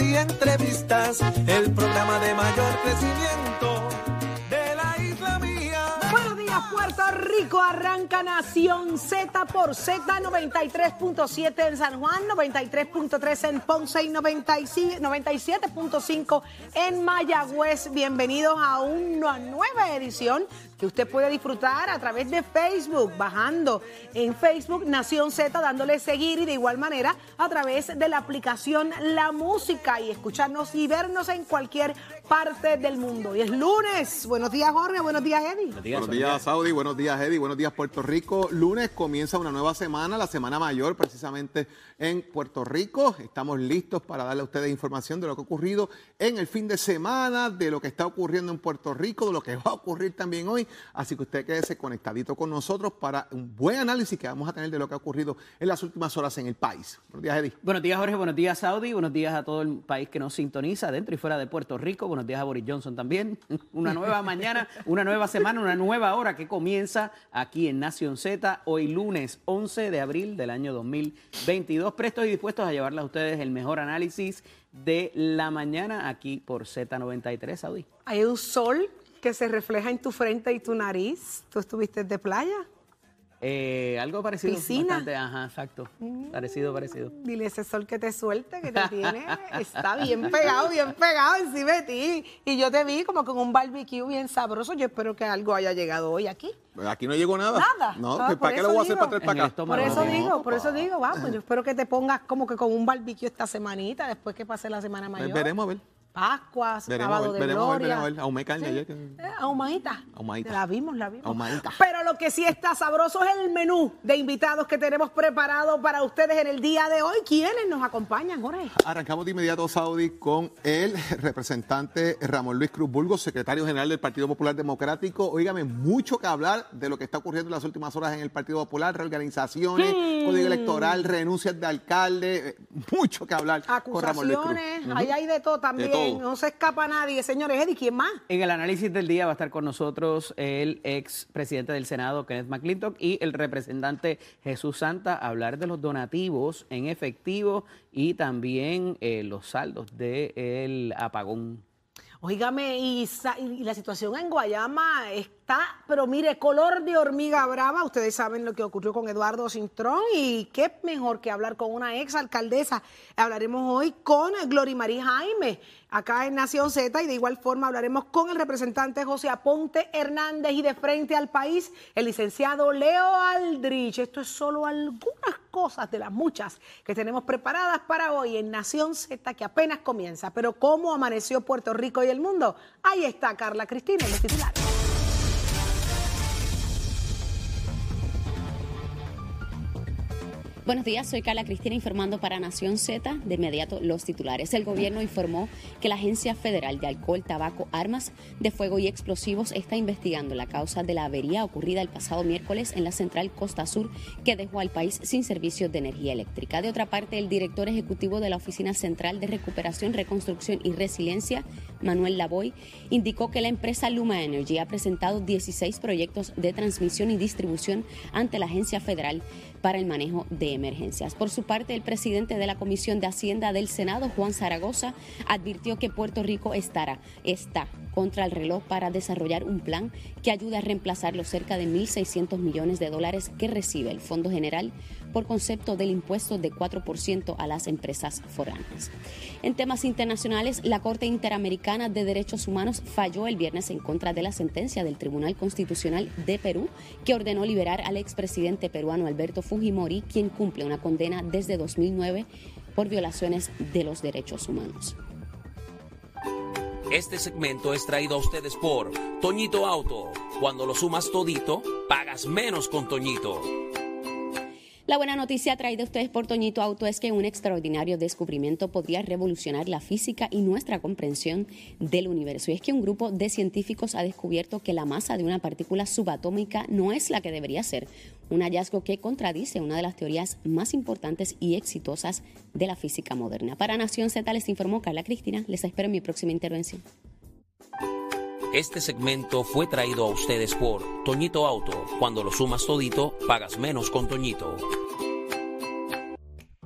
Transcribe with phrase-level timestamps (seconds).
[0.00, 1.20] y entrevistas.
[1.46, 3.88] El programa de mayor crecimiento
[4.48, 5.84] de la isla mía.
[6.10, 7.60] Buenos días, Puerto Rico.
[7.60, 16.42] Arranca Nación Z por Z 93.7 en San Juan, 93.3 en Ponce y 95 97.5
[16.74, 17.90] en Mayagüez.
[17.92, 20.46] Bienvenidos a una nueva edición
[20.78, 23.82] que usted puede disfrutar a través de Facebook, bajando
[24.14, 28.90] en Facebook Nación Z, dándole seguir y de igual manera a través de la aplicación
[29.00, 31.94] La Música y escucharnos y vernos en cualquier
[32.26, 33.36] parte del mundo.
[33.36, 34.24] Y es lunes.
[34.26, 35.00] Buenos días, Jorge.
[35.00, 35.92] Buenos días, Eddie.
[35.92, 36.72] Buenos días, Saudi.
[36.72, 37.38] Buenos días, Eddie.
[37.38, 38.48] Buenos días, Puerto Rico.
[38.50, 41.66] Lunes comienza una nueva semana, la Semana Mayor, precisamente
[41.98, 43.14] en Puerto Rico.
[43.18, 46.66] Estamos listos para darle a ustedes información de lo que ha ocurrido en el fin
[46.66, 49.72] de semana, de lo que está ocurriendo en Puerto Rico, de lo que va a
[49.74, 50.66] ocurrir también hoy.
[50.94, 54.70] Así que usted quédese conectadito con nosotros para un buen análisis que vamos a tener
[54.70, 56.98] de lo que ha ocurrido en las últimas horas en el país.
[57.08, 57.52] Buenos días, Eddie.
[57.62, 58.14] Buenos días, Jorge.
[58.14, 58.94] Buenos días, Saudi.
[58.94, 62.08] Buenos días a todo el país que nos sintoniza dentro y fuera de Puerto Rico.
[62.08, 63.38] Buenos días a Boris Johnson también.
[63.74, 68.62] Una nueva mañana, una nueva semana, una nueva hora que comienza aquí en Nación Z.
[68.72, 71.92] Hoy lunes 11 de abril del año 2022.
[71.94, 76.62] Prestos y dispuestos a llevarles a ustedes el mejor análisis de la mañana aquí por
[76.62, 77.84] Z93, Saudi.
[78.04, 78.88] Hay un sol
[79.20, 81.42] que se refleja en tu frente y tu nariz.
[81.50, 82.64] ¿Tú estuviste de playa?
[83.42, 84.54] Eh, algo parecido.
[84.54, 84.96] Piscina.
[84.96, 85.88] bastante, ajá, exacto.
[86.30, 87.10] Parecido, parecido.
[87.22, 89.24] Dile ese sol que te suelte, que te tiene,
[89.58, 92.24] está bien pegado, bien pegado encima de ti.
[92.44, 94.74] Y yo te vi como con un barbecue bien sabroso.
[94.74, 96.50] Yo espero que algo haya llegado hoy aquí.
[96.86, 97.58] Aquí no llegó nada.
[97.78, 97.94] Nada.
[97.96, 99.48] No, Ah, pues, ¿para qué lo voy a hacer para traer para el acá?
[99.48, 99.82] estómago.
[99.82, 102.56] Por eso no, digo, por eso digo, vamos, yo espero que te pongas como que
[102.56, 105.28] con un barbecue esta semanita, después que pase la semana mayor.
[105.30, 105.78] Pues veremos a ver.
[106.12, 107.94] Pascua, Veremos, sábado ver, de veremos, ver, gloria.
[107.96, 108.20] veremos, ver.
[108.20, 108.70] Ahumé carne Sí.
[108.72, 110.04] ayer que- Eh, ahumadita.
[110.14, 110.52] Ahumadita.
[110.52, 111.24] La vimos, la vimos.
[111.26, 111.70] Ahumadita.
[111.78, 116.02] Pero lo que sí está sabroso es el menú de invitados que tenemos preparado para
[116.02, 117.14] ustedes en el día de hoy.
[117.24, 118.70] ¿Quiénes nos acompañan, Jorge?
[118.84, 124.26] Arrancamos de inmediato, Saudi, con el representante Ramón Luis Cruz Burgos, secretario general del Partido
[124.26, 125.30] Popular Democrático.
[125.30, 128.30] Óigame, mucho que hablar de lo que está ocurriendo en las últimas horas en el
[128.30, 130.26] Partido Popular, reorganizaciones, Hmm.
[130.26, 132.56] código electoral, renuncias de alcalde, eh,
[132.96, 134.50] mucho que hablar con Ramón Luis Cruz.
[134.56, 135.90] Acusaciones, ahí hay de todo también.
[135.90, 135.99] todo.
[136.18, 137.62] No se escapa nadie, señores.
[137.62, 138.10] Eddie, ¿quién más?
[138.28, 142.26] En el análisis del día va a estar con nosotros el ex presidente del Senado,
[142.26, 148.14] Kenneth McClintock, y el representante Jesús Santa, a hablar de los donativos en efectivo y
[148.14, 151.62] también eh, los saldos del apagón.
[152.22, 153.08] Óigame, y,
[153.38, 155.12] y la situación en Guayama
[155.86, 157.84] pero mire, color de hormiga brava.
[157.84, 161.96] Ustedes saben lo que ocurrió con Eduardo Cintrón y qué mejor que hablar con una
[161.96, 162.82] ex alcaldesa.
[163.16, 165.60] Hablaremos hoy con Glory María Jaime,
[165.90, 170.52] acá en Nación Z, y de igual forma hablaremos con el representante José Aponte Hernández
[170.52, 173.98] y de frente al país, el licenciado Leo Aldrich.
[173.98, 178.94] Esto es solo algunas cosas de las muchas que tenemos preparadas para hoy en Nación
[178.94, 180.30] Z, que apenas comienza.
[180.30, 182.54] Pero ¿cómo amaneció Puerto Rico y el mundo?
[182.82, 184.69] Ahí está Carla Cristina en los titulares.
[190.70, 193.18] Buenos días, soy Carla Cristina informando para Nación Z.
[193.24, 194.54] De inmediato los titulares.
[194.54, 195.48] El gobierno informó
[195.80, 200.46] que la Agencia Federal de Alcohol, Tabaco, Armas de Fuego y Explosivos está investigando la
[200.46, 203.90] causa de la avería ocurrida el pasado miércoles en la central Costa Sur
[204.24, 206.62] que dejó al país sin servicios de energía eléctrica.
[206.62, 211.42] De otra parte, el director ejecutivo de la Oficina Central de Recuperación, Reconstrucción y Resiliencia,
[211.80, 212.54] Manuel Lavoy,
[212.90, 218.38] indicó que la empresa Luma Energy ha presentado 16 proyectos de transmisión y distribución ante
[218.38, 219.20] la Agencia Federal
[219.60, 221.14] para el manejo de emergencias.
[221.14, 224.94] Por su parte, el presidente de la Comisión de Hacienda del Senado, Juan Zaragoza,
[225.26, 230.56] advirtió que Puerto Rico estará, está contra el reloj para desarrollar un plan que ayude
[230.56, 234.72] a reemplazar los cerca de 1.600 millones de dólares que recibe el Fondo General
[235.12, 238.90] por concepto del impuesto de 4% a las empresas foráneas.
[239.42, 244.22] En temas internacionales, la Corte Interamericana de Derechos Humanos falló el viernes en contra de
[244.22, 246.68] la sentencia del Tribunal Constitucional de Perú
[247.04, 252.24] que ordenó liberar al expresidente peruano Alberto Fujimori, quien cumple una condena desde 2009
[252.76, 254.96] por violaciones de los derechos humanos.
[256.92, 260.12] Este segmento es traído a ustedes por Toñito Auto.
[260.40, 263.40] Cuando lo sumas todito, pagas menos con Toñito.
[264.86, 269.02] La buena noticia traída a ustedes por Toñito Auto es que un extraordinario descubrimiento podría
[269.02, 271.46] revolucionar la física y nuestra comprensión
[271.78, 272.50] del universo.
[272.50, 275.86] Y es que un grupo de científicos ha descubierto que la masa de una partícula
[275.86, 277.86] subatómica no es la que debería ser.
[278.30, 282.22] Un hallazgo que contradice una de las teorías más importantes y exitosas
[282.54, 283.56] de la física moderna.
[283.56, 285.44] Para Nación Z les informó Carla Cristina.
[285.48, 286.82] Les espero en mi próxima intervención.
[288.54, 291.86] Este segmento fue traído a ustedes por Toñito Auto.
[292.00, 294.56] Cuando lo sumas todito, pagas menos con Toñito.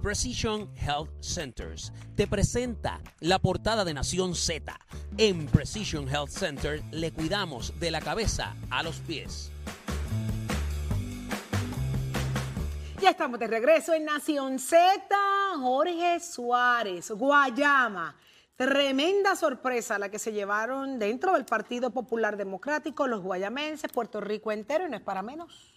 [0.03, 4.79] Precision Health Centers te presenta la portada de Nación Z.
[5.17, 9.51] En Precision Health Center le cuidamos de la cabeza a los pies.
[13.01, 15.05] Ya estamos de regreso en Nación Z.
[15.61, 18.17] Jorge Suárez, Guayama.
[18.57, 24.53] Tremenda sorpresa la que se llevaron dentro del Partido Popular Democrático los guayamenses, Puerto Rico
[24.53, 25.74] entero, y no es para menos.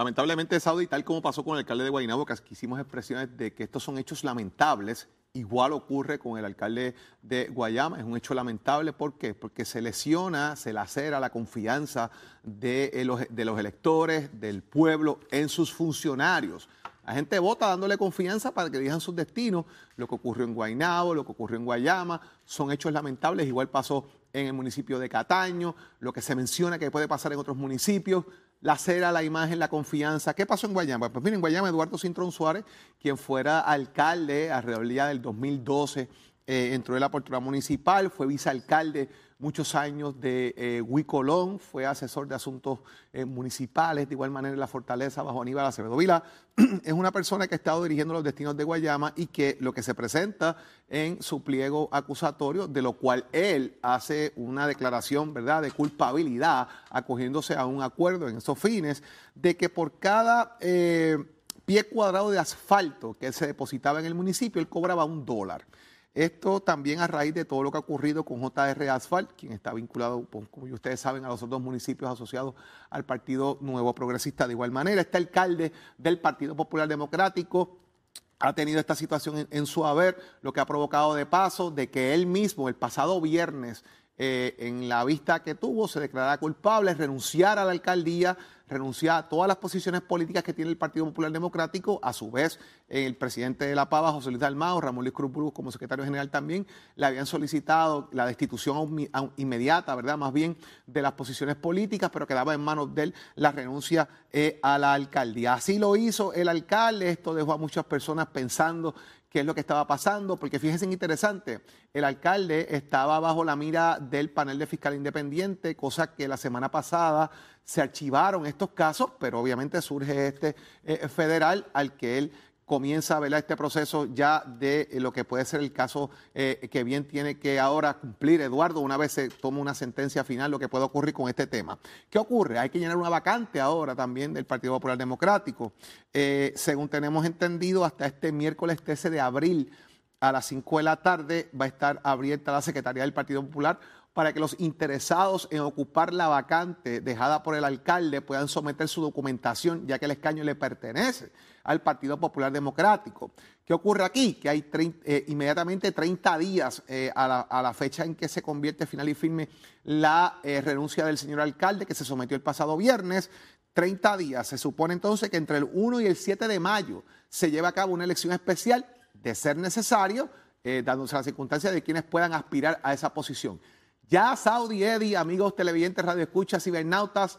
[0.00, 3.64] Lamentablemente, Saudi, tal como pasó con el alcalde de Guaynabo, que hicimos expresiones de que
[3.64, 7.98] estos son hechos lamentables, igual ocurre con el alcalde de Guayama.
[7.98, 9.34] Es un hecho lamentable, ¿por qué?
[9.34, 12.10] Porque se lesiona, se lacera la confianza
[12.42, 16.66] de eh, los, de los electores, del pueblo, en sus funcionarios.
[17.04, 19.66] La gente vota dándole confianza para que digan sus destinos.
[19.96, 23.46] Lo que ocurrió en Guaynabo, lo que ocurrió en Guayama, son hechos lamentables.
[23.46, 27.38] Igual pasó en el municipio de Cataño, lo que se menciona que puede pasar en
[27.38, 28.24] otros municipios
[28.60, 30.34] la cera, la imagen, la confianza.
[30.34, 31.10] ¿Qué pasó en Guayama?
[31.10, 32.64] Pues miren, en Guayama Eduardo Cintrón Suárez,
[33.00, 36.08] quien fuera alcalde alrededor del 2012,
[36.46, 39.08] eh, entró en la portura municipal, fue vicealcalde
[39.40, 42.80] muchos años de eh, Huicolón, fue asesor de asuntos
[43.12, 46.22] eh, municipales, de igual manera en la Fortaleza bajo Aníbal Acevedo Vila.
[46.84, 49.82] es una persona que ha estado dirigiendo los destinos de Guayama y que lo que
[49.82, 50.56] se presenta
[50.88, 57.54] en su pliego acusatorio, de lo cual él hace una declaración, ¿verdad?, de culpabilidad, acogiéndose
[57.54, 59.02] a un acuerdo en esos fines,
[59.34, 61.16] de que por cada eh,
[61.64, 65.64] pie cuadrado de asfalto que se depositaba en el municipio, él cobraba un dólar.
[66.14, 69.72] Esto también a raíz de todo lo que ha ocurrido con JR Asphalt, quien está
[69.72, 72.54] vinculado, pues, como ustedes saben, a los otros municipios asociados
[72.90, 74.48] al Partido Nuevo Progresista.
[74.48, 77.78] De igual manera, este alcalde del Partido Popular Democrático
[78.40, 82.14] ha tenido esta situación en, su haber, lo que ha provocado de paso de que
[82.14, 83.84] él mismo el pasado viernes,
[84.16, 88.36] eh, en la vista que tuvo, se declarara culpable, renunciara a la alcaldía
[88.70, 91.98] renunciar a todas las posiciones políticas que tiene el Partido Popular Democrático.
[92.02, 92.58] A su vez,
[92.88, 96.66] el presidente de la Pava, José Luis Dalmao, Ramón Luis Cruz como secretario general también,
[96.94, 98.96] le habían solicitado la destitución
[99.36, 100.16] inmediata, ¿verdad?
[100.16, 100.56] Más bien
[100.86, 104.94] de las posiciones políticas, pero quedaba en manos de él la renuncia eh, a la
[104.94, 105.54] alcaldía.
[105.54, 107.10] Así lo hizo el alcalde.
[107.10, 108.94] Esto dejó a muchas personas pensando
[109.30, 111.60] qué es lo que estaba pasando, porque fíjense interesante,
[111.94, 116.70] el alcalde estaba bajo la mira del panel de fiscal independiente, cosa que la semana
[116.70, 117.30] pasada
[117.64, 122.32] se archivaron estos casos, pero obviamente surge este eh, federal al que él
[122.70, 126.68] comienza a ver este proceso ya de eh, lo que puede ser el caso eh,
[126.70, 130.60] que bien tiene que ahora cumplir Eduardo una vez se toma una sentencia final, lo
[130.60, 131.80] que puede ocurrir con este tema.
[132.08, 132.60] ¿Qué ocurre?
[132.60, 135.72] Hay que llenar una vacante ahora también del Partido Popular Democrático.
[136.14, 139.72] Eh, según tenemos entendido, hasta este miércoles 13 de abril
[140.20, 143.80] a las 5 de la tarde va a estar abierta la Secretaría del Partido Popular
[144.12, 149.00] para que los interesados en ocupar la vacante dejada por el alcalde puedan someter su
[149.00, 151.30] documentación, ya que el escaño le pertenece
[151.62, 153.30] al Partido Popular Democrático.
[153.64, 154.34] ¿Qué ocurre aquí?
[154.34, 154.68] Que hay
[155.04, 159.48] eh, inmediatamente 30 días eh, a, la, fecha en que se convierte final y firme
[159.84, 163.30] la eh, renuncia del señor alcalde, que se sometió el pasado viernes.
[163.72, 164.48] 30 días.
[164.48, 167.72] Se supone entonces que entre el 1 y el 7 de mayo se lleva a
[167.72, 168.84] cabo una elección especial,
[169.14, 170.28] de ser necesario,
[170.84, 173.60] dándose la circunstancia de quienes puedan aspirar a esa posición.
[174.10, 177.38] Ya Saudi Eddy, amigos televidentes, radioescuchas, cibernautas,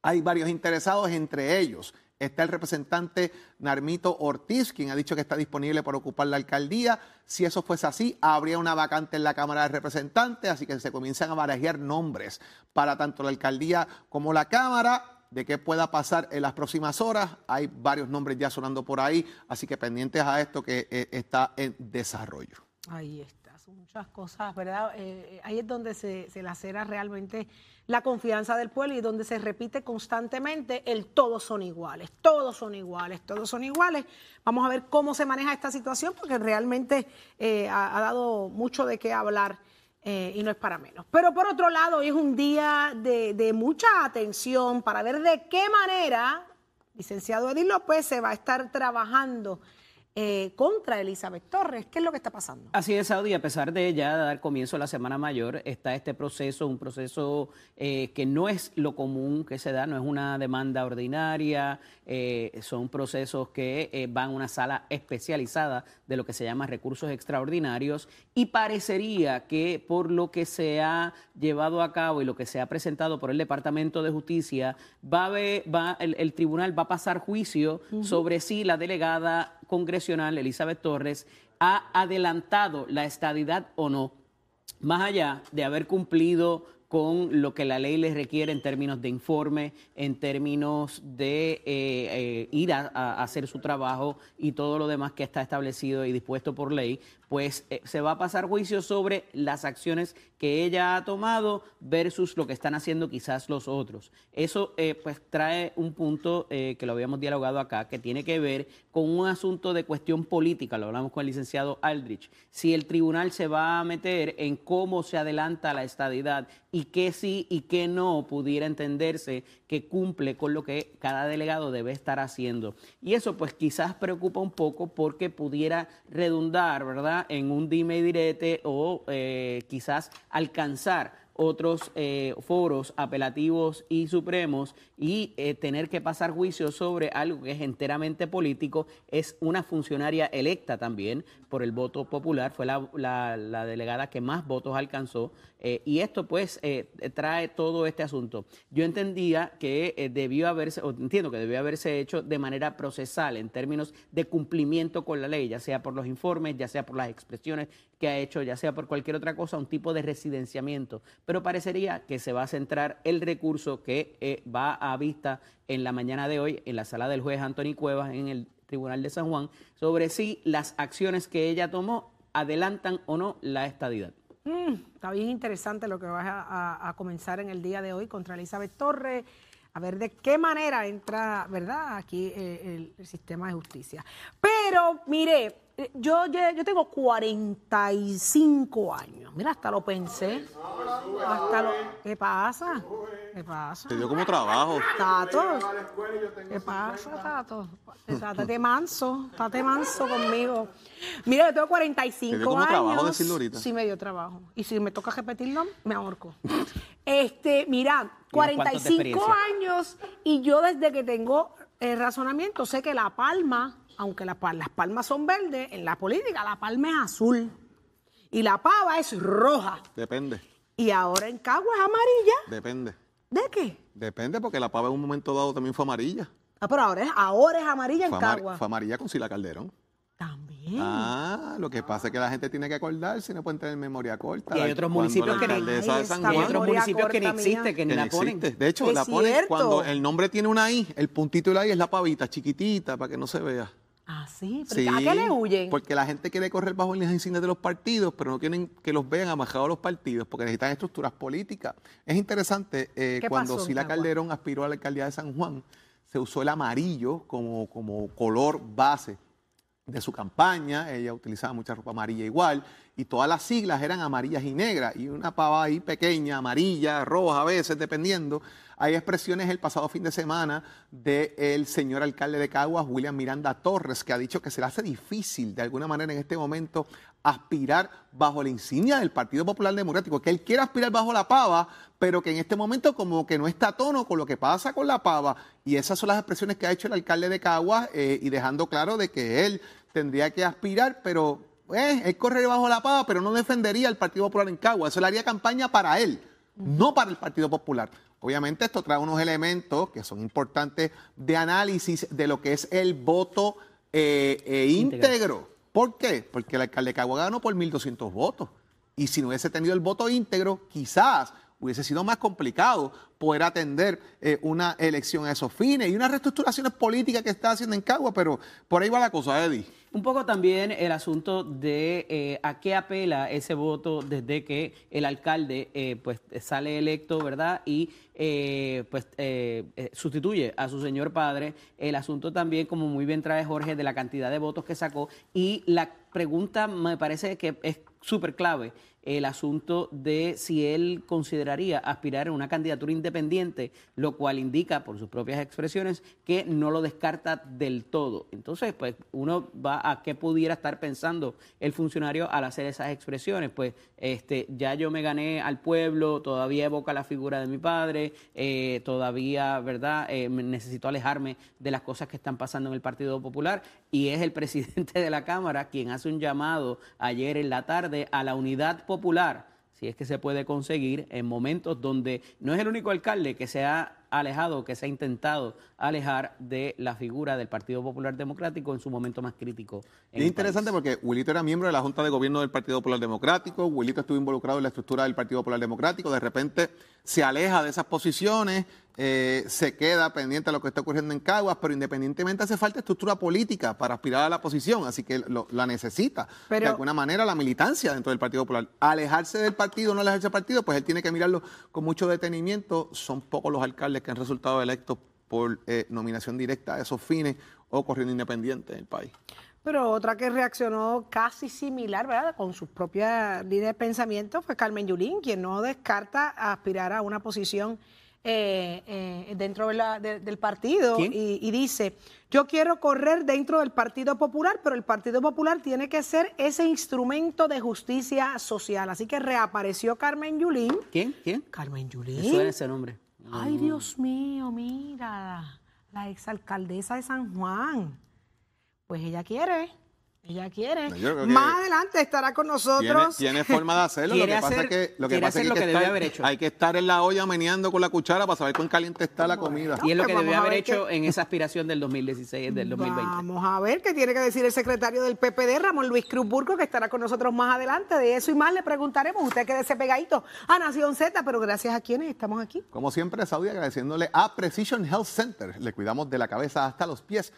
[0.00, 5.36] hay varios interesados, entre ellos está el representante Narmito Ortiz, quien ha dicho que está
[5.36, 7.00] disponible para ocupar la alcaldía.
[7.24, 10.92] Si eso fuese así, habría una vacante en la Cámara de Representantes, así que se
[10.92, 12.40] comienzan a barajear nombres
[12.72, 15.14] para tanto la alcaldía como la Cámara.
[15.30, 17.28] De qué pueda pasar en las próximas horas.
[17.48, 21.52] Hay varios nombres ya sonando por ahí, así que pendientes a esto que eh, está
[21.58, 22.67] en desarrollo.
[22.90, 24.92] Ahí está, son muchas cosas, ¿verdad?
[24.96, 27.48] Eh, eh, ahí es donde se, se lacera realmente
[27.86, 32.74] la confianza del pueblo y donde se repite constantemente el todos son iguales, todos son
[32.74, 34.04] iguales, todos son iguales.
[34.44, 37.06] Vamos a ver cómo se maneja esta situación porque realmente
[37.38, 39.58] eh, ha, dado mucho de qué hablar.
[40.04, 41.04] Y no es para menos.
[41.10, 45.46] Pero por otro lado, hoy es un día de, de mucha atención para ver de
[45.50, 46.46] qué manera,
[46.94, 49.60] licenciado Edil López, se va a estar trabajando
[50.20, 51.86] eh, contra Elizabeth Torres.
[51.86, 52.70] ¿Qué es lo que está pasando?
[52.72, 53.34] Así es, Saudi.
[53.34, 57.50] A pesar de ya dar comienzo a la Semana Mayor, está este proceso, un proceso
[57.76, 62.50] eh, que no es lo común que se da, no es una demanda ordinaria, eh,
[62.62, 68.08] son procesos que van a una sala especializada de lo que se llama recursos extraordinarios
[68.34, 72.60] y parecería que por lo que se ha llevado a cabo y lo que se
[72.60, 77.18] ha presentado por el Departamento de Justicia, va, a va el, tribunal va a pasar
[77.18, 81.28] juicio sobre si la delegada congresional, Elizabeth Torres,
[81.60, 84.12] ha adelantado la estadidad o no,
[84.80, 89.10] más allá de haber cumplido con lo que la ley les requiere en términos de
[89.10, 94.88] informe, en términos de eh, eh, ir a, a hacer su trabajo y todo lo
[94.88, 96.98] demás que está establecido y dispuesto por ley,
[97.28, 102.36] pues eh, se va a pasar juicio sobre las acciones que ella ha tomado versus
[102.36, 104.12] lo que están haciendo quizás los otros.
[104.32, 108.38] Eso eh, pues trae un punto eh, que lo habíamos dialogado acá, que tiene que
[108.38, 112.86] ver con un asunto de cuestión política, lo hablamos con el licenciado Aldrich, si el
[112.86, 117.62] tribunal se va a meter en cómo se adelanta la estadidad y qué sí y
[117.62, 122.74] qué no pudiera entenderse que cumple con lo que cada delegado debe estar haciendo.
[123.02, 128.02] Y eso pues quizás preocupa un poco porque pudiera redundar, ¿verdad?, en un dime y
[128.02, 136.00] direte o eh, quizás alcanzar otros eh, foros apelativos y supremos y eh, tener que
[136.00, 141.70] pasar juicio sobre algo que es enteramente político, es una funcionaria electa también por el
[141.70, 146.60] voto popular, fue la, delegada que más votos alcanzó eh, y esto pues
[147.14, 148.44] trae todo este asunto.
[148.70, 153.48] Yo entendía que debió haberse, o entiendo que debió haberse hecho de manera procesal en
[153.48, 157.08] términos de cumplimiento con la ley, ya sea por los informes, ya sea por las
[157.08, 157.68] expresiones
[157.98, 161.02] que ha hecho, ya sea por cualquier otra cosa, un tipo de residenciamiento.
[161.24, 165.84] Pero parecería que se va a centrar el recurso que eh, va a vista en
[165.84, 169.10] la mañana de hoy en la sala del juez Anthony Cuevas en el Tribunal de
[169.10, 174.12] San Juan sobre si las acciones que ella tomó adelantan o no la estadidad.
[174.44, 178.34] Mm, está bien interesante lo que vas a, comenzar en el día de hoy contra
[178.34, 179.24] Elizabeth Torres.
[179.74, 181.96] A ver de qué manera entra, ¿verdad?
[181.96, 184.04] Aquí eh, el, el sistema de justicia.
[184.40, 184.57] Pero,
[185.06, 189.32] mire, eh, yo, yo, yo tengo 45 años.
[189.34, 190.44] Mira, hasta lo pensé.
[191.26, 191.70] Hasta lo,
[192.02, 192.82] ¿Qué pasa?
[193.34, 193.88] ¿Qué pasa?
[193.88, 194.78] Te dio como trabajo.
[194.96, 195.58] Tato.
[196.48, 197.68] ¿Qué pasa, Tato?
[198.06, 200.68] Estate manso, estate manso conmigo.
[201.26, 202.68] Mira, yo tengo 45 ¿Te dio como años.
[202.70, 203.58] trabajo decirlo ahorita?
[203.58, 204.40] Sí, me dio trabajo.
[204.54, 206.34] Y si me toca repetirlo, me ahorco.
[207.04, 209.34] Este, mira, unos cuantos de 45 experiencia.
[209.54, 214.68] años y yo desde que tengo eh, razonamiento sé que la palma, aunque la las
[214.70, 217.50] palmas son verdes, en la política la palma es azul
[218.30, 219.82] y la pava es roja.
[219.94, 220.40] Depende,
[220.76, 222.34] Y ahora en Cagua es amarilla.
[222.50, 222.94] depende.
[223.30, 223.76] ¿De qué?
[223.94, 226.30] Depende porque la pava en un momento dado también fue amarilla.
[226.60, 228.56] Ah, pero ahora es, ahora es amarilla en Fue, amar- Cagua.
[228.56, 229.70] fue amarilla con Sila Calderón.
[230.16, 230.78] También.
[230.80, 234.16] Ah, lo que pasa es que la gente tiene que acordarse, no pueden tener memoria
[234.18, 234.56] corta.
[234.58, 237.26] Y hay otros municipios que ni- de San esta Hay Juan- otros municipios que ni
[237.26, 238.36] existen, que ni la no ponen.
[238.38, 238.56] existe.
[238.56, 239.48] De hecho, Es la ponen cierto.
[239.48, 242.96] cuando el nombre tiene una I, el puntito de la I es la pavita, chiquitita,
[242.96, 243.70] para que no se vea.
[244.10, 244.64] Ah, sí.
[244.70, 245.68] ¿Pero ¿A qué le huyen?
[245.68, 248.90] Porque la gente quiere correr bajo las insignias de los partidos, pero no quieren que
[248.90, 251.74] los vean amajados a los partidos, porque necesitan estructuras políticas.
[252.06, 253.86] Es interesante, eh, ¿Qué cuando Sila?
[253.86, 255.62] Calderón aspiró a la alcaldía de San Juan,
[256.10, 259.18] se usó el amarillo como, como color base
[259.84, 260.90] de su campaña.
[260.90, 262.64] Ella utilizaba mucha ropa amarilla igual,
[262.98, 267.42] y todas las siglas eran amarillas y negras, y una pava ahí pequeña, amarilla, roja
[267.42, 268.42] a veces, dependiendo.
[268.76, 274.02] Hay expresiones el pasado fin de semana del señor alcalde de Caguas, William Miranda Torres,
[274.02, 276.88] que ha dicho que se le hace difícil de alguna manera en este momento
[277.22, 281.68] aspirar bajo la insignia del Partido Popular Democrático, que él quiere aspirar bajo la pava,
[282.00, 284.72] pero que en este momento como que no está a tono con lo que pasa
[284.72, 285.36] con la pava.
[285.64, 288.66] Y esas son las expresiones que ha hecho el alcalde de Caguas eh, y dejando
[288.66, 289.60] claro de que él
[289.92, 294.26] tendría que aspirar, pero eh, él correría bajo la pava, pero no defendería al Partido
[294.26, 294.92] Popular en Caguas.
[294.92, 296.20] Eso le haría campaña para él,
[296.56, 297.90] no para el Partido Popular.
[298.20, 302.94] Obviamente esto trae unos elementos que son importantes de análisis de lo que es el
[302.94, 303.56] voto
[303.92, 305.48] eh, eh, Íntegro.
[305.72, 306.28] ¿Por qué?
[306.28, 308.48] Porque el alcalde de Caguas ganó por 1.200 votos.
[308.96, 314.00] Y si no hubiese tenido el voto íntegro, quizás hubiese sido más complicado poder atender
[314.20, 318.12] eh, una elección a esos fines y unas reestructuraciones políticas que está haciendo en Caguas,
[318.14, 319.66] pero por ahí va la cosa, Eddie.
[319.90, 325.06] Un poco también el asunto de eh, a qué apela ese voto desde que el
[325.06, 327.62] alcalde eh, pues sale electo, ¿verdad?
[327.64, 331.54] Y eh, pues eh, eh, sustituye a su señor padre.
[331.78, 335.08] El asunto también, como muy bien trae Jorge, de la cantidad de votos que sacó.
[335.32, 341.78] Y la pregunta me parece que es súper clave el asunto de si él consideraría
[341.78, 346.82] aspirar a una candidatura independiente, lo cual indica, por sus propias expresiones, que no lo
[346.82, 348.26] descarta del todo.
[348.32, 353.50] Entonces, pues uno va a qué pudiera estar pensando el funcionario al hacer esas expresiones.
[353.50, 358.12] Pues este, ya yo me gané al pueblo, todavía evoca la figura de mi padre,
[358.34, 360.06] eh, todavía, ¿verdad?
[360.10, 364.20] Eh, necesito alejarme de las cosas que están pasando en el Partido Popular y es
[364.20, 368.34] el presidente de la Cámara quien hace un llamado ayer en la tarde a la
[368.34, 368.97] unidad popular.
[369.78, 373.46] Si es que se puede conseguir en momentos donde no es el único alcalde que
[373.46, 378.72] se ha alejado, que se ha intentado alejar de la figura del Partido Popular Democrático
[378.72, 379.84] en su momento más crítico.
[380.12, 383.66] es interesante porque Wilito era miembro de la Junta de Gobierno del Partido Popular Democrático,
[383.66, 386.70] Wilito estuvo involucrado en la estructura del Partido Popular Democrático, de repente
[387.04, 388.64] se aleja de esas posiciones,
[389.00, 392.80] eh, se queda pendiente de lo que está ocurriendo en Caguas, pero independientemente hace falta
[392.80, 397.36] estructura política para aspirar a la posición, así que la necesita de alguna manera la
[397.36, 398.68] militancia dentro del Partido Popular.
[398.80, 402.08] Alejarse del partido o no alejarse del partido, pues él tiene que mirarlo con mucho
[402.08, 402.90] detenimiento.
[402.92, 407.36] Son pocos los alcaldes que han resultado electos por eh, nominación directa a esos fines
[407.70, 409.12] o corriendo independiente en el país.
[409.62, 412.34] Pero otra que reaccionó casi similar, ¿verdad?
[412.34, 417.20] Con sus propias líneas de pensamiento fue Carmen Yulín, quien no descarta aspirar a una
[417.20, 417.78] posición
[418.30, 421.96] eh, eh, dentro del partido y, dice,
[422.30, 426.66] yo quiero correr dentro del Partido Popular, pero el Partido Popular tiene que ser ese
[426.66, 428.90] instrumento de justicia social.
[428.90, 430.76] Así que reapareció Carmen Yulín.
[430.92, 431.14] ¿Quién?
[431.24, 431.40] ¿Quién?
[431.40, 432.18] Carmen Yulín.
[432.18, 432.98] Eso ese nombre.
[433.32, 437.98] Ay, Dios mío, mira, la exalcaldesa de San Juan.
[438.86, 439.70] Pues ella quiere
[440.28, 440.90] ella quiere.
[441.26, 443.16] Más adelante estará con nosotros.
[443.16, 444.14] Tiene, forma de hacerlo.
[444.14, 447.02] lo que pasa es que, lo que, pasa es que, hay que estar en la
[447.02, 449.78] olla meneando con la cuchara para saber cuán caliente está la comida.
[449.82, 453.10] Y es lo que debió haber hecho en esa aspiración del 2016, del 2020.
[453.10, 456.58] Vamos a ver qué tiene que decir el secretario del PPD, Ramón Luis Cruz Burgo,
[456.58, 457.94] que estará con nosotros más adelante.
[457.94, 459.22] De eso y más le preguntaremos.
[459.22, 462.62] Usted quédese pegadito a Nación Z, pero gracias a quienes estamos aquí.
[462.68, 465.54] Como siempre, Saudi, agradeciéndole a Precision Health Center.
[465.58, 467.32] Le cuidamos de la cabeza hasta los pies.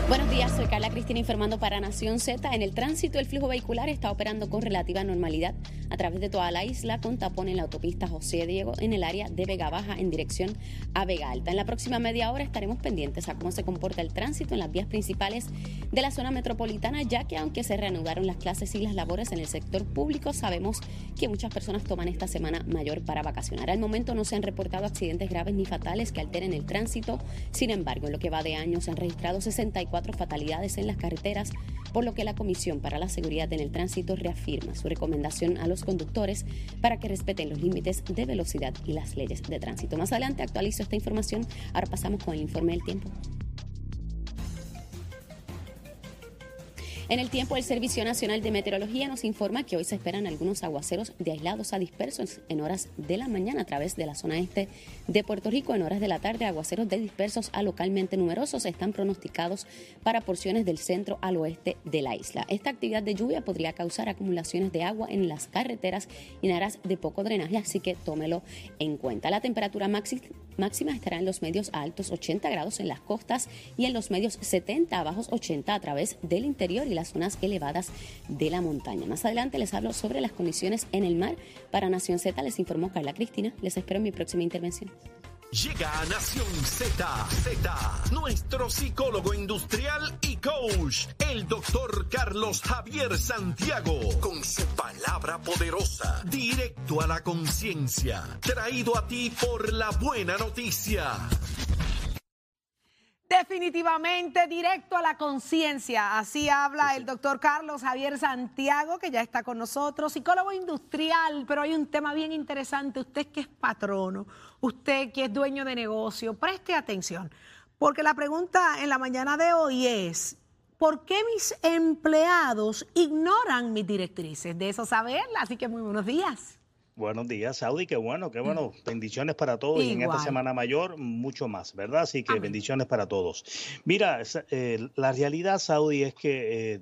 [0.09, 2.55] Buenos días, soy Carla Cristina informando para Nación Z.
[2.55, 5.57] En el tránsito, el flujo vehicular está operando con relativa normalidad
[5.91, 9.03] a través de toda la isla, con tapón en la autopista José Diego en el
[9.03, 10.57] área de Vega Baja en dirección
[10.95, 11.51] a Vega Alta.
[11.51, 14.71] En la próxima media hora estaremos pendientes a cómo se comporta el tránsito en las
[14.71, 15.47] vías principales
[15.91, 19.41] de la zona metropolitana, ya que aunque se reanudaron las clases y las labores en
[19.41, 20.79] el sector público, sabemos
[21.19, 23.71] que muchas personas toman esta semana mayor para vacacionar.
[23.71, 27.19] Al momento no se han reportado accidentes graves ni fatales que alteren el tránsito.
[27.51, 30.97] Sin embargo, en lo que va de año se han registrado 64 fatalidades en las
[30.97, 31.53] carreteras
[31.93, 35.67] por lo que la Comisión para la Seguridad en el Tránsito reafirma su recomendación a
[35.67, 36.45] los conductores
[36.83, 39.97] para que respeten los límites de velocidad y las leyes de tránsito.
[39.97, 41.47] Más adelante actualizo esta información.
[41.73, 43.11] Ahora pasamos con el informe del tiempo.
[47.09, 50.65] En el tiempo, el Servicio Nacional de Meteorología nos informa que hoy se esperan algunos
[50.65, 54.41] aguaceros de aislados a dispersos en horas de la mañana a través de la zona
[54.41, 54.69] este
[55.07, 55.73] de Puerto Rico.
[55.73, 59.69] En horas de la tarde, aguaceros de dispersos a localmente numerosos están pronosticados
[60.03, 62.45] para porciones del centro al oeste de la isla.
[62.49, 66.09] Esta actividad de lluvia podría causar acumulaciones de agua en las carreteras
[66.43, 68.43] y en áreas de poco drenaje, así que tómelo
[68.81, 69.31] en cuenta.
[69.31, 73.93] La temperatura máxima estará en los medios altos 80 grados en las costas y en
[73.93, 77.91] los medios 70 a bajos 80 a través del interior y las zonas elevadas
[78.29, 79.07] de la montaña.
[79.07, 81.37] Más adelante les hablo sobre las condiciones en el mar.
[81.71, 83.53] Para Nación Z les informó Carla Cristina.
[83.63, 84.91] Les espero en mi próxima intervención.
[85.53, 94.01] Llega a Nación Z, Z, nuestro psicólogo industrial y coach, el doctor Carlos Javier Santiago,
[94.21, 101.13] con su palabra poderosa, directo a la conciencia, traído a ti por la buena noticia.
[103.29, 106.17] Definitivamente directo a la conciencia.
[106.17, 111.63] Así habla el doctor Carlos Javier Santiago, que ya está con nosotros, psicólogo industrial, pero
[111.63, 113.01] hay un tema bien interesante.
[113.01, 114.29] Usted que es patrono,
[114.61, 117.33] usted que es dueño de negocio, preste atención,
[117.79, 120.39] porque la pregunta en la mañana de hoy es,
[120.79, 124.57] ¿por qué mis empleados ignoran mis directrices?
[124.57, 126.61] De eso saberla, así que muy buenos días.
[126.97, 127.87] Buenos días, Saudi.
[127.87, 128.73] Qué bueno, qué bueno.
[128.73, 128.85] Mm.
[128.87, 132.01] Bendiciones para todos y en esta Semana Mayor mucho más, ¿verdad?
[132.01, 133.45] Así que bendiciones para todos.
[133.85, 136.81] Mira, eh, la realidad, Saudi, es que eh,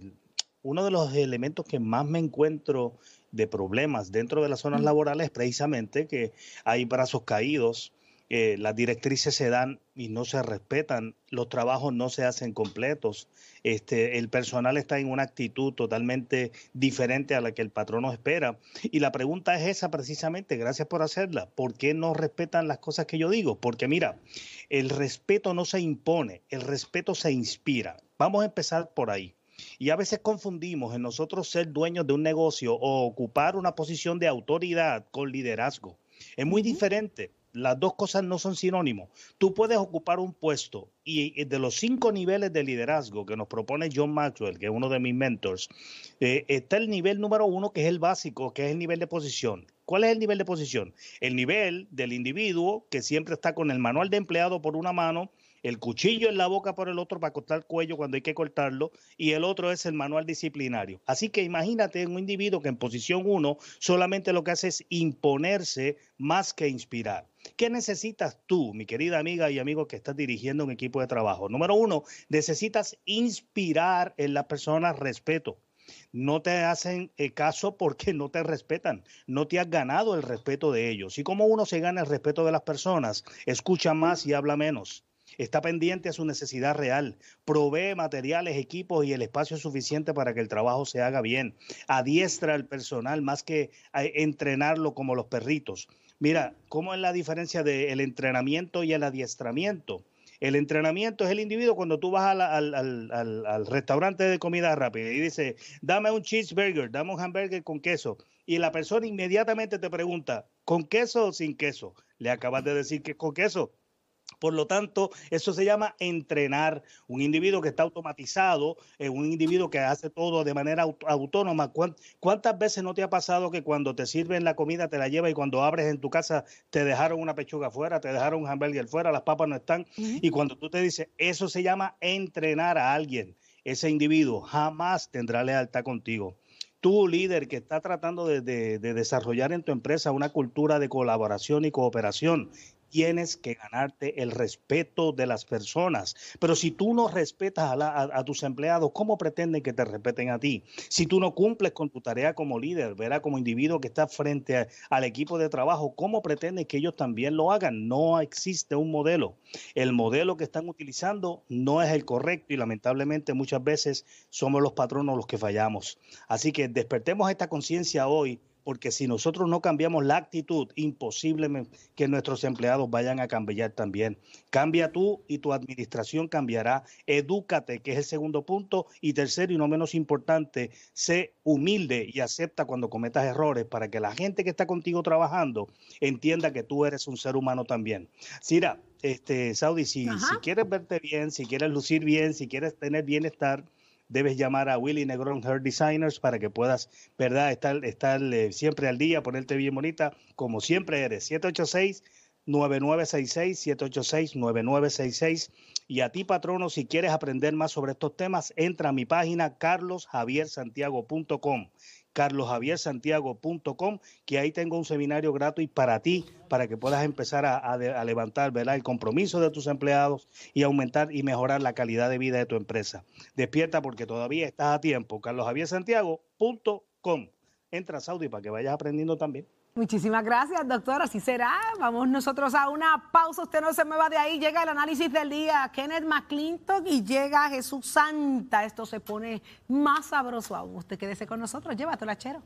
[0.63, 2.97] uno de los elementos que más me encuentro
[3.33, 4.85] de problemas dentro de las zonas mm.
[4.85, 6.33] laborales es precisamente que
[6.65, 7.93] hay brazos caídos,
[8.37, 13.29] eh, las directrices se dan y no se respetan, los trabajos no se hacen completos,
[13.63, 18.59] este, el personal está en una actitud totalmente diferente a la que el patrono espera.
[18.83, 23.07] Y la pregunta es esa precisamente, gracias por hacerla, ¿por qué no respetan las cosas
[23.07, 23.61] que yo digo?
[23.61, 24.19] Porque mira,
[24.69, 27.99] el respeto no se impone, el respeto se inspira.
[28.19, 29.37] Vamos a empezar por ahí.
[29.79, 34.19] Y a veces confundimos en nosotros ser dueños de un negocio o ocupar una posición
[34.19, 36.01] de autoridad con liderazgo.
[36.37, 39.09] Es muy diferente las dos cosas no son sinónimos.
[39.39, 43.89] Tú puedes ocupar un puesto y de los cinco niveles de liderazgo que nos propone
[43.95, 45.69] John Maxwell, que es uno de mis mentors,
[46.21, 49.07] eh, está el nivel número uno, que es el básico, que es el nivel de
[49.07, 49.67] posición.
[49.85, 50.95] ¿Cuál es el nivel de posición?
[51.21, 55.31] El nivel del individuo que siempre está con el manual de empleado por una mano
[55.65, 58.35] el cuchillo en la boca por el otro para cortar el cuello cuando hay que
[58.35, 61.01] cortarlo, y el otro es el manual disciplinario.
[61.07, 65.97] Así que imagínate un individuo que en posición 1 solamente lo que hace es imponerse
[66.19, 67.27] más que inspirar.
[67.57, 71.49] ¿Qué necesitas tú, mi querida amiga y amigo que estás dirigiendo un equipo de trabajo?
[71.49, 75.59] Número uno, necesitas inspirar en las personas respeto
[76.13, 80.73] no te hacen eh, caso porque no te respetan, no te has ganado el respeto
[80.73, 81.19] de ellos.
[81.19, 85.05] Y como uno se gana el respeto de las personas, escucha más y habla menos
[85.39, 90.41] está pendiente a su necesidad real, provee materiales, equipos y el espacio suficiente para que
[90.41, 91.55] el trabajo se haga bien,
[91.89, 95.89] adiestra al personal más que entrenarlo como los perritos.
[96.19, 100.05] Mira, ¿cómo es la diferencia del entrenamiento y el adiestramiento?
[100.41, 105.21] El entrenamiento es el individuo cuando tú vas al, al, restaurante de comida rápida y
[105.21, 108.19] dice, dame un cheeseburger, dame un hamburger con queso.
[108.47, 111.95] Y la persona inmediatamente te pregunta, ¿con queso o sin queso?
[112.19, 113.73] Le acabas de decir que con queso.
[114.39, 116.83] Por lo tanto, eso se llama entrenar.
[117.07, 121.73] Un individuo que está automatizado, eh, un individuo que hace todo de manera autónoma.
[122.21, 125.31] ¿Cuántas veces no te ha pasado que cuando te sirven la comida te la lleva
[125.31, 128.89] y cuando abres en tu casa te dejaron una pechuga fuera, te dejaron un hamburger
[128.89, 129.87] fuera, las papas no están?
[129.97, 133.37] Y cuando tú te dices, eso se llama entrenar a alguien.
[133.65, 136.37] Ese individuo jamás tendrá lealtad contigo
[136.85, 138.43] tú, líder, que está tratando de,
[138.79, 142.51] desarrollar en tu empresa una cultura de colaboración y cooperación,
[142.95, 146.15] tienes que ganarte el respeto de las personas.
[146.39, 150.63] Pero si tú no respetas a, tus empleados, ¿cómo pretenden que te respeten a ti?
[150.91, 154.69] Si tú no cumples con tu tarea como líder, verá como individuo que está frente
[154.91, 157.89] al equipo de trabajo, ¿cómo pretenden que ellos también lo hagan?
[157.89, 159.35] No existe un modelo.
[159.75, 164.75] El modelo que están utilizando no es el correcto y lamentablemente muchas veces somos los
[164.75, 165.99] patronos los que fallamos.
[166.29, 172.09] Así que despertemos esta conciencia hoy porque si nosotros no cambiamos la actitud, imposible que
[172.09, 174.19] nuestros empleados vayan a cambiar también.
[174.51, 176.85] Cambia tú y tu administración cambiará.
[177.07, 178.87] Edúcate, que es el segundo punto.
[179.01, 184.01] Y tercero y no menos importante, sé humilde y acepta cuando cometas errores para que
[184.01, 185.69] la gente que está contigo trabajando
[186.01, 188.09] entienda que tú eres un ser humano también.
[188.41, 193.05] Sira, este, Saudi, si, si quieres verte bien, si quieres lucir bien, si quieres tener
[193.05, 193.65] bienestar,
[194.09, 198.89] debes llamar a Willy Negrón Hair Designers para que puedas, ¿verdad?, estar, estar eh, siempre
[198.89, 201.25] al día, ponerte bien bonita, como siempre eres.
[201.25, 202.05] 786
[202.47, 205.51] 9966 786 9966
[205.87, 209.59] y a ti patrono si quieres aprender más sobre estos temas entra a mi página
[209.59, 211.69] carlosjaviersantiago.com
[212.15, 218.57] carlosjaviersantiago.com, que ahí tengo un seminario gratuito para ti, para que puedas empezar a, levantar
[218.57, 222.57] el compromiso de tus empleados y aumentar y mejorar la calidad de vida de tu
[222.57, 223.05] empresa.
[223.37, 225.21] Despierta porque todavía estás a tiempo.
[225.21, 227.29] carlosjaviersantiago.com.
[227.71, 229.47] Entra, Saudi, para que vayas aprendiendo también.
[229.77, 231.03] Muchísimas gracias, doctor.
[231.03, 231.53] Así será.
[231.81, 233.43] Vamos nosotros a una pausa.
[233.43, 234.39] Usted no se me va de ahí.
[234.39, 235.69] Llega el análisis del día.
[235.75, 238.65] Kenneth McClintock y llega Jesús Santa.
[238.65, 240.77] Esto se pone más sabroso aún.
[240.77, 241.75] Usted quédese con nosotros.
[241.77, 242.41] Llévatelo, chero.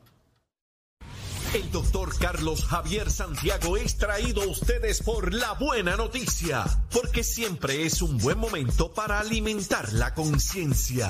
[1.53, 7.85] El doctor Carlos Javier Santiago es traído a ustedes por la buena noticia, porque siempre
[7.85, 11.09] es un buen momento para alimentar la conciencia.